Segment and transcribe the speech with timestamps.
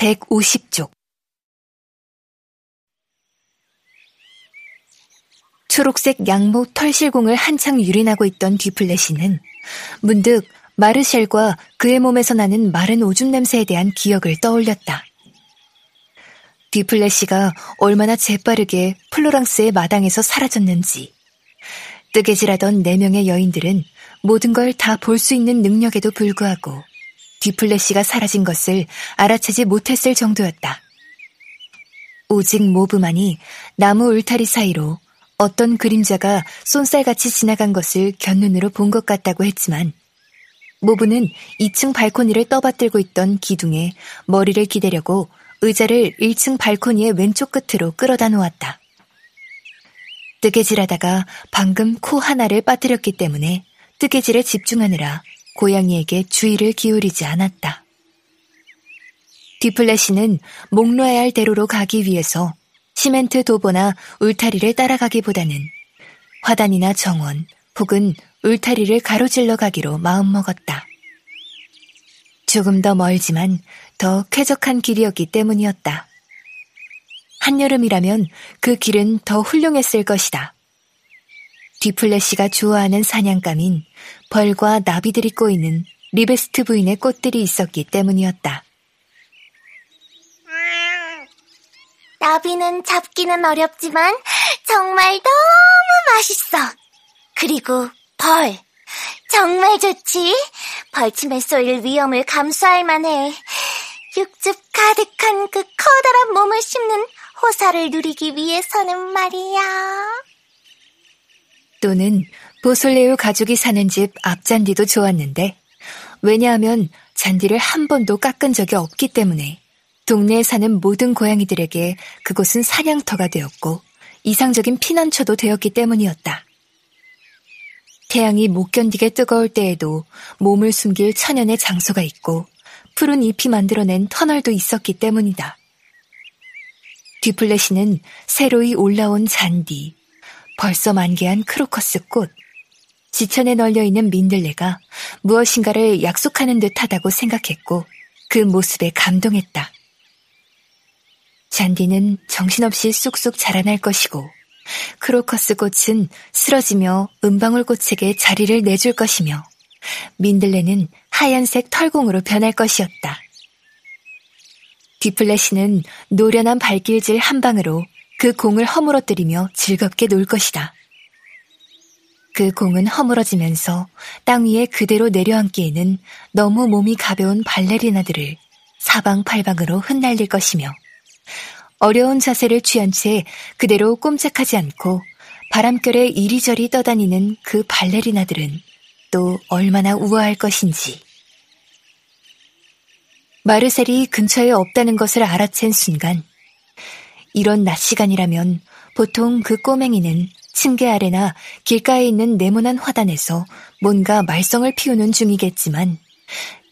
[0.00, 0.90] 150쪽
[5.68, 9.38] 초록색 양모 털실공을 한창 유린하고 있던 뒤플래시는
[10.00, 10.44] 문득
[10.76, 15.04] 마르셸과 그의 몸에서 나는 마른 오줌 냄새에 대한 기억을 떠올렸다.
[16.70, 21.12] 뒤플래시가 얼마나 재빠르게 플로랑스의 마당에서 사라졌는지,
[22.14, 23.84] 뜨개질하던 네 명의 여인들은
[24.22, 26.82] 모든 걸 다 볼 수 있는 능력에도 불구하고
[27.40, 28.86] 뒤플래시가 사라진 것을
[29.16, 30.80] 알아채지 못했을 정도였다.
[32.28, 33.38] 오직 모브만이
[33.76, 34.98] 나무 울타리 사이로
[35.36, 39.92] 어떤 그림자가 쏜살같이 지나간 것을 견눈으로 본 것 같다고 했지만
[40.82, 43.92] 모브는 2층 발코니를 떠받들고 있던 기둥에
[44.26, 45.28] 머리를 기대려고
[45.62, 48.80] 의자를 1층 발코니의 왼쪽 끝으로 끌어다 놓았다.
[50.40, 53.64] 뜨개질하다가 방금 코 하나를 빠뜨렸기 때문에
[53.98, 55.22] 뜨개질에 집중하느라
[55.56, 57.84] 고양이에게 주의를 기울이지 않았다.
[59.60, 60.38] 디플래시는
[60.70, 62.54] 목로야할 대로로 가기 위해서
[62.94, 65.56] 시멘트 도보나 울타리를 따라가기보다는
[66.42, 67.46] 화단이나 정원
[67.78, 70.86] 혹은 울타리를 가로질러 가기로 마음먹었다.
[72.46, 73.58] 조금 더 멀지만
[73.98, 76.08] 더 쾌적한 길이었기 때문이었다.
[77.40, 78.26] 한여름이라면
[78.60, 80.54] 그 길은 더 훌륭했을 것이다.
[81.80, 83.84] 뒤플래시가 좋아하는 사냥감인
[84.30, 88.64] 벌과 나비들이 꼬이는 리베스트 부인의 꽃들이 있었기 때문이었다.
[92.18, 94.14] 나비는 잡기는 어렵지만
[94.66, 96.58] 정말 너무 맛있어.
[97.34, 98.58] 그리고 벌.
[99.30, 100.36] 정말 좋지.
[100.92, 103.32] 벌침에 쏠릴 위험을 감수할 만해.
[104.16, 107.06] 육즙 가득한 그 커다란 몸을 씹는
[107.40, 110.29] 호사를 누리기 위해서는 말이야.
[111.80, 112.24] 또는
[112.62, 115.56] 보솔레우 가족이 사는 집 앞잔디도 좋았는데
[116.22, 119.60] 왜냐하면 잔디를 한 번도 깎은 적이 없기 때문에
[120.06, 123.80] 동네에 사는 모든 고양이들에게 그곳은 사냥터가 되었고
[124.24, 126.44] 이상적인 피난처도 되었기 때문이었다.
[128.10, 130.04] 태양이 못 견디게 뜨거울 때에도
[130.38, 132.46] 몸을 숨길 천연의 장소가 있고
[132.96, 135.56] 푸른 잎이 만들어낸 터널도 있었기 때문이다.
[137.22, 139.94] 뒤플래시는 새로이 올라온 잔디,
[140.60, 142.30] 벌써 만개한 크로커스 꽃,
[143.12, 144.78] 지천에 널려 있는 민들레가
[145.22, 147.86] 무엇인가를 약속하는 듯하다고 생각했고
[148.28, 149.72] 그 모습에 감동했다.
[151.48, 154.22] 잔디는 정신없이 쑥쑥 자라날 것이고
[154.98, 159.42] 크로커스 꽃은 쓰러지며 은방울꽃에게 자리를 내줄 것이며
[160.18, 163.18] 민들레는 하얀색 털공으로 변할 것이었다.
[165.00, 167.82] 디플래시는 노련한 발길질 한 방으로
[168.20, 170.74] 그 공을 허물어뜨리며 즐겁게 놀 것이다.
[172.34, 173.86] 그 공은 허물어지면서
[174.24, 175.96] 땅 위에 그대로 내려앉기에는
[176.32, 178.36] 너무 몸이 가벼운 발레리나들을
[178.78, 180.70] 사방팔방으로 흩날릴 것이며
[181.78, 183.24] 어려운 자세를 취한 채
[183.56, 185.00] 그대로 꼼짝하지 않고
[185.50, 188.60] 바람결에 이리저리 떠다니는 그 발레리나들은
[189.12, 191.00] 또 얼마나 우아할 것인지.
[193.44, 196.22] 마르셀이 근처에 없다는 것을 알아챈 순간,
[197.34, 198.60] 이런 낮 시간이라면
[198.96, 203.46] 보통 그 꼬맹이는 층계 아래나 길가에 있는 네모난 화단에서
[203.80, 205.98] 뭔가 말썽을 피우는 중이겠지만,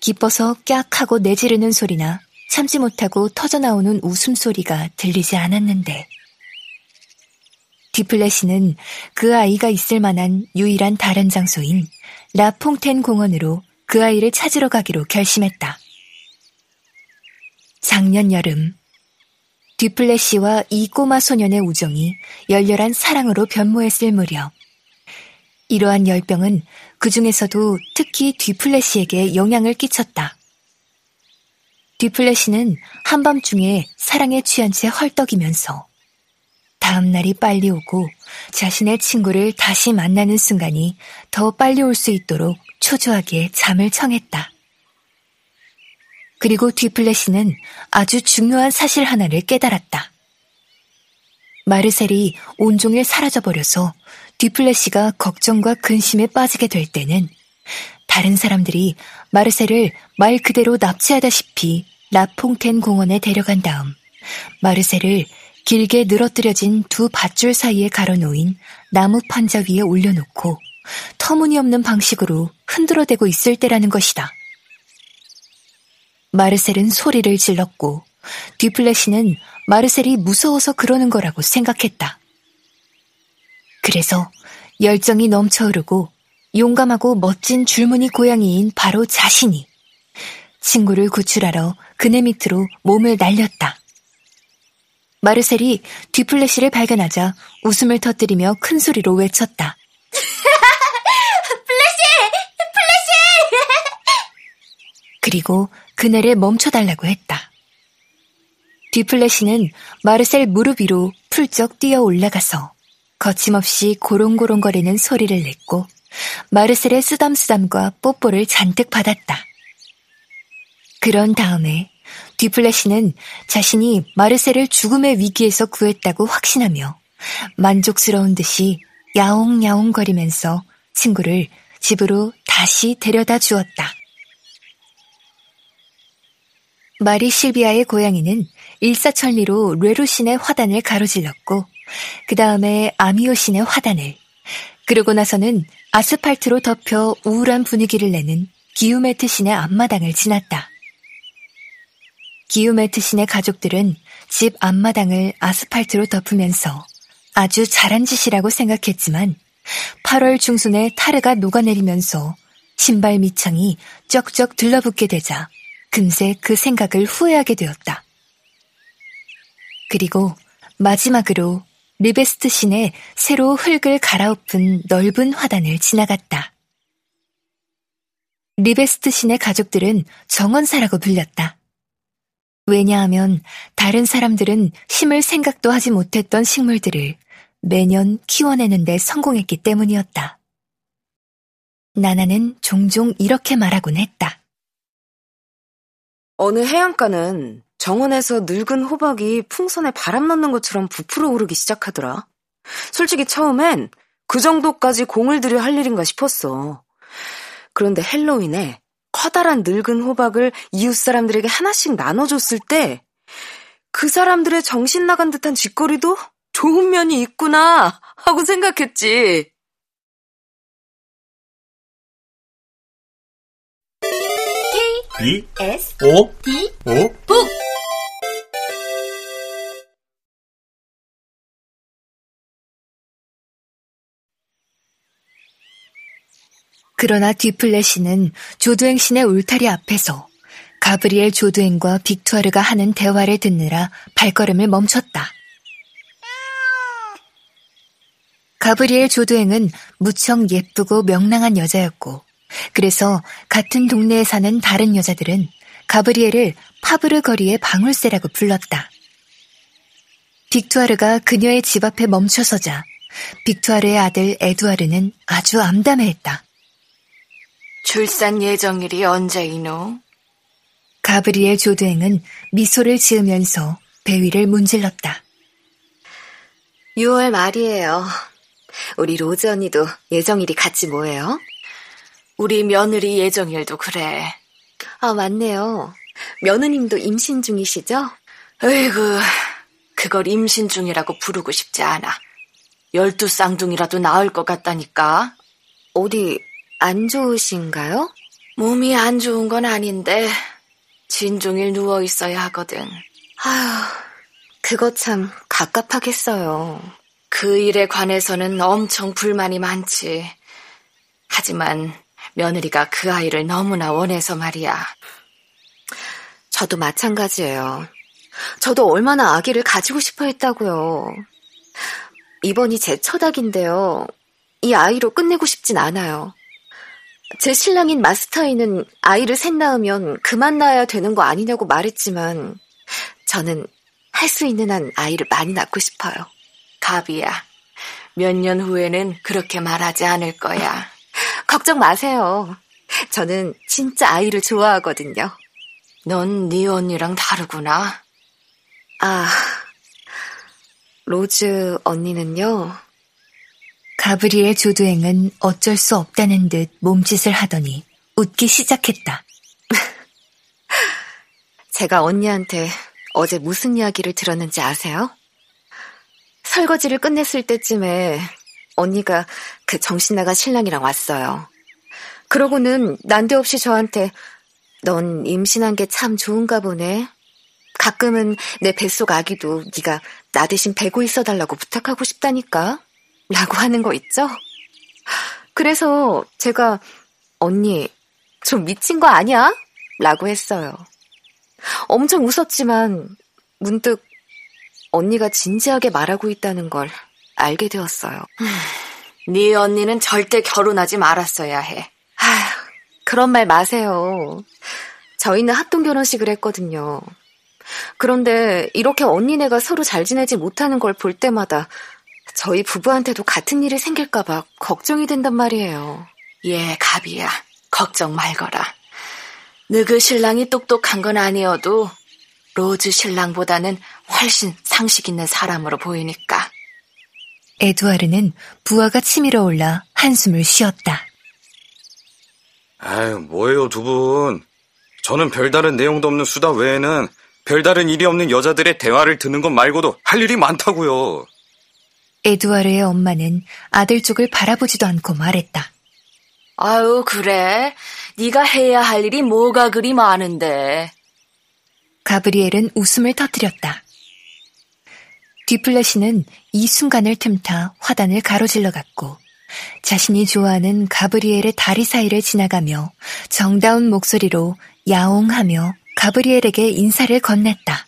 [0.00, 2.20] 기뻐서 깍 하고 내지르는 소리나
[2.50, 6.08] 참지 못하고 터져나오는 웃음소리가 들리지 않았는데
[7.92, 8.76] 디플래시는
[9.14, 11.86] 그 아이가 있을 만한 유일한 다른 장소인
[12.34, 15.78] 라퐁텐 공원으로 그 아이를 찾으러 가기로 결심했다.
[17.80, 18.76] 작년 여름
[19.78, 22.16] 디플래시와 이 꼬마 소년의 우정이
[22.50, 24.50] 열렬한 사랑으로 변모했을 무렵
[25.68, 26.62] 이러한 열병은
[26.98, 30.36] 그 중에서도 특히 디플래시에게 영향을 끼쳤다.
[31.98, 35.86] 뒤플래시는 한밤중에 사랑에 취한 채 헐떡이면서
[36.80, 38.08] 다음 날이 빨리 오고
[38.52, 40.96] 자신의 친구를 다시 만나는 순간이
[41.30, 44.50] 더 빨리 올 수 있도록 초조하게 잠을 청했다.
[46.38, 47.56] 그리고 뒤플래시는
[47.90, 50.12] 아주 중요한 사실 하나를 깨달았다.
[51.66, 53.92] 마르셀이 온종일 사라져버려서
[54.38, 57.28] 뒤플래시가 걱정과 근심에 빠지게 될 때는
[58.06, 58.94] 다른 사람들이
[59.30, 63.94] 마르셀을 말 그대로 납치하다시피 라퐁텐 공원에 데려간 다음
[64.62, 65.26] 마르셀을
[65.66, 68.56] 길게 늘어뜨려진 두 밧줄 사이에 가로놓인
[68.90, 70.58] 나무 판자 위에 올려놓고
[71.18, 74.32] 터무니없는 방식으로 흔들어대고 있을 때라는 것이다.
[76.32, 78.04] 마르셀은 소리를 질렀고
[78.58, 79.36] 뒤플래시는
[79.66, 82.18] 마르셀이 무서워서 그러는 거라고 생각했다.
[83.82, 84.30] 그래서
[84.80, 86.10] 열정이 넘쳐흐르고
[86.56, 89.66] 용감하고 멋진 줄무늬 고양이인 바로 자신이
[90.60, 93.78] 친구를 구출하러 그네 밑으로 몸을 날렸다.
[95.20, 95.82] 마르셀이
[96.12, 97.34] 뒤플래시를 발견하자
[97.64, 99.76] 웃음을 터뜨리며 큰 소리로 외쳤다.
[101.50, 102.02] 플래시!
[102.58, 103.12] 플래시!
[105.20, 107.50] 그리고 그네를 멈춰달라고 했다.
[108.92, 109.68] 뒤플래시는
[110.04, 112.72] 마르셀 무릎 위로 풀쩍 뛰어 올라가서
[113.18, 115.86] 거침없이 고롱고롱거리는 소리를 냈고
[116.50, 119.44] 마르셀의 쓰담쓰담과 뽀뽀를 잔뜩 받았다.
[121.00, 121.90] 그런 다음에
[122.36, 123.12] 뒤플래시는
[123.48, 126.96] 자신이 마르셀을 죽음의 위기에서 구했다고 확신하며
[127.56, 128.78] 만족스러운 듯이
[129.16, 130.62] 야옹야옹거리면서
[130.94, 131.48] 친구를
[131.80, 133.97] 집으로 다시 데려다 주었다.
[137.00, 138.46] 마리 실비아의 고양이는
[138.80, 141.64] 일사천리로 뢰루신의 화단을 가로질렀고
[142.26, 144.16] 그 다음에 아미오신의 화단을
[144.86, 150.68] 그러고 나서는 아스팔트로 덮여 우울한 분위기를 내는 기우메트 신의 앞마당을 지났다.
[152.48, 153.94] 기우메트 신의 가족들은
[154.28, 156.84] 집 앞마당을 아스팔트로 덮으면서
[157.34, 159.36] 아주 잘한 짓이라고 생각했지만
[160.02, 162.34] 8월 중순에 타르가 녹아내리면서
[162.76, 163.76] 신발 밑창이
[164.08, 165.48] 쩍쩍 들러붙게 되자
[165.90, 168.04] 금세 그 생각을 후회하게 되었다.
[169.90, 170.34] 그리고
[170.78, 171.62] 마지막으로
[171.98, 176.52] 리베스트 신의 새로 흙을 갈아엎은 넓은 화단을 지나갔다.
[178.56, 181.56] 리베스트 신의 가족들은 정원사라고 불렸다.
[182.66, 183.42] 왜냐하면
[183.74, 187.16] 다른 사람들은 심을 생각도 하지 못했던 식물들을
[187.62, 190.38] 매년 키워내는데 성공했기 때문이었다.
[191.94, 194.37] 나나는 종종 이렇게 말하곤 했다.
[196.38, 202.26] 어느 해안가는 정원에서 늙은 호박이 풍선에 바람 넣는 것처럼 부풀어 오르기 시작하더라.
[202.92, 203.90] 솔직히 처음엔
[204.26, 206.82] 그 정도까지 공을 들여 할 일인가 싶었어.
[207.74, 208.80] 그런데 헬로윈에
[209.12, 213.02] 커다란 늙은 호박을 이웃 사람들에게 하나씩 나눠줬을 때
[214.00, 216.16] 그 사람들의 정신 나간 듯한 짓거리도
[216.52, 219.50] 좋은 면이 있구나 하고 생각했지.
[225.20, 227.48] B S O D O 북
[236.96, 238.30] 그러나 뒤플래시는
[238.60, 240.28] 조두행신의 울타리 앞에서
[240.80, 245.32] 가브리엘 조두행과 빅투아르가 하는 대화를 듣느라 발걸음을 멈췄다.
[248.60, 252.27] 가브리엘 조두행은 무척 예쁘고 명랑한 여자였고,
[252.72, 255.48] 그래서 같은 동네에 사는 다른 여자들은
[255.86, 258.90] 가브리엘을 파브르 거리의 방울새라고 불렀다.
[260.50, 262.84] 빅투아르가 그녀의 집 앞에 멈춰서자
[263.44, 266.44] 빅투아르의 아들 에두아르는 아주 암담해했다.
[267.84, 269.98] 출산 예정일이 언제이노?
[271.02, 272.22] 가브리엘 조두행은
[272.52, 275.22] 미소를 지으면서 배 위를 문질렀다.
[276.98, 278.06] 6월 말이에요.
[278.96, 281.40] 우리 로즈 언니도 예정일이 같이 뭐예요?
[282.38, 284.32] 우리 며느리 예정일도 그래.
[285.00, 285.92] 아, 맞네요.
[286.42, 288.08] 며느님도 임신 중이시죠?
[288.62, 289.18] 으이구,
[289.96, 292.08] 그걸 임신 중이라고 부르고 싶지 않아.
[292.94, 295.34] 열두 쌍둥이라도 나을 것 같다니까.
[295.94, 296.40] 어디
[296.78, 298.08] 안 좋으신가요?
[298.56, 300.28] 몸이 안 좋은 건 아닌데
[301.08, 302.78] 진종일 누워 있어야 하거든.
[303.44, 303.84] 아휴,
[304.62, 306.80] 그거 참 갑갑하겠어요.
[307.28, 310.24] 그 일에 관해서는 엄청 불만이 많지.
[311.28, 311.92] 하지만
[312.34, 314.86] 며느리가 그 아이를 너무나 원해서 말이야.
[316.50, 317.86] 저도 마찬가지예요.
[318.60, 321.08] 저도 얼마나 아기를 가지고 싶어 했다고요.
[322.42, 324.06] 이번이 제첫 아기인데요.
[324.62, 326.34] 이 아이로 끝내고 싶진 않아요.
[327.40, 332.58] 제 신랑인 마스타이는 아이를 셋 낳으면 그만 낳아야 되는 거 아니냐고 말했지만
[333.26, 333.66] 저는
[334.12, 336.14] 할 수 있는 한 아이를 많이 낳고 싶어요.
[336.80, 337.30] 가비야.
[338.14, 340.90] 몇 년 후에는 그렇게 말하지 않을 거야.
[341.58, 342.56] 걱정 마세요.
[343.10, 345.28] 저는 진짜 아이를 좋아하거든요.
[346.06, 348.00] 넌 네 언니랑 다르구나.
[349.00, 349.28] 아,
[351.04, 352.76] 로즈 언니는요?
[353.96, 357.84] 가브리엘 조두행은 어쩔 수 없다는 듯 몸짓을 하더니
[358.14, 359.24] 웃기 시작했다.
[361.74, 362.68] 제가 언니한테
[363.14, 365.10] 어제 무슨 이야기를 들었는지 아세요?
[366.44, 368.37] 설거지를 끝냈을 때쯤에
[368.78, 369.26] 언니가
[369.66, 371.48] 그 정신 나간 신랑이랑 왔어요.
[372.28, 374.12] 그러고는 난데없이 저한테
[374.84, 377.08] 넌 임신한 게 참 좋은가 보네.
[377.78, 380.00] 가끔은 내 뱃속 아기도 네가
[380.32, 382.80] 나 대신 베고 있어 달라고 부탁하고 싶다니까.
[383.30, 384.28] 라고 하는 거 있죠?
[385.54, 386.80] 그래서 제가
[387.40, 387.88] 언니
[388.46, 389.52] 좀 미친 거 아니야?
[389.98, 390.72] 라고 했어요.
[391.88, 393.08] 엄청 웃었지만
[393.58, 394.02] 문득
[394.92, 396.88] 언니가 진지하게 말하고 있다는 걸
[397.38, 398.20] 알게 되었어요.
[399.28, 401.90] 네 언니는 절대 결혼하지 말았어야 해.
[402.16, 402.50] 아휴,
[403.04, 404.42] 그런 말 마세요.
[405.18, 407.00] 저희는 합동 결혼식을 했거든요.
[407.98, 411.68] 그런데 이렇게 언니네가 서로 잘 지내지 못하는 걸 볼 때마다
[412.34, 416.06] 저희 부부한테도 같은 일이 생길까봐 걱정이 된단 말이에요.
[416.44, 417.28] 예, 가비야.
[417.70, 418.64] 걱정 말거라.
[419.68, 421.90] 느그 신랑이 똑똑한 건 아니어도
[422.54, 423.78] 로즈 신랑보다는
[424.10, 426.47] 훨씬 상식 있는 사람으로 보이니까.
[427.60, 428.32] 에두아르는
[428.64, 431.06] 부하가 치밀어 올라 한숨을 쉬었다.
[432.78, 434.42] 아유, 뭐예요, 두 분.
[435.02, 437.08] 저는 별다른 내용도 없는 수다 외에는
[437.44, 441.24] 별다른 일이 없는 여자들의 대화를 듣는 것 말고도 할 일이 많다고요.
[442.24, 445.70] 에두아르의 엄마는 아들 쪽을 바라보지도 않고 말했다.
[446.56, 447.74] 아유, 그래.
[448.16, 450.92] 네가 해야 할 일이 뭐가 그리 많은데.
[452.04, 453.82] 가브리엘은 웃음을 터뜨렸다.
[455.48, 459.16] 뒤플래시는 이 순간을 틈타 화단을 가로질러 갔고
[459.82, 462.92] 자신이 좋아하는 가브리엘의 다리 사이를 지나가며
[463.30, 467.87] 정다운 목소리로 야옹하며 가브리엘에게 인사를 건넸다.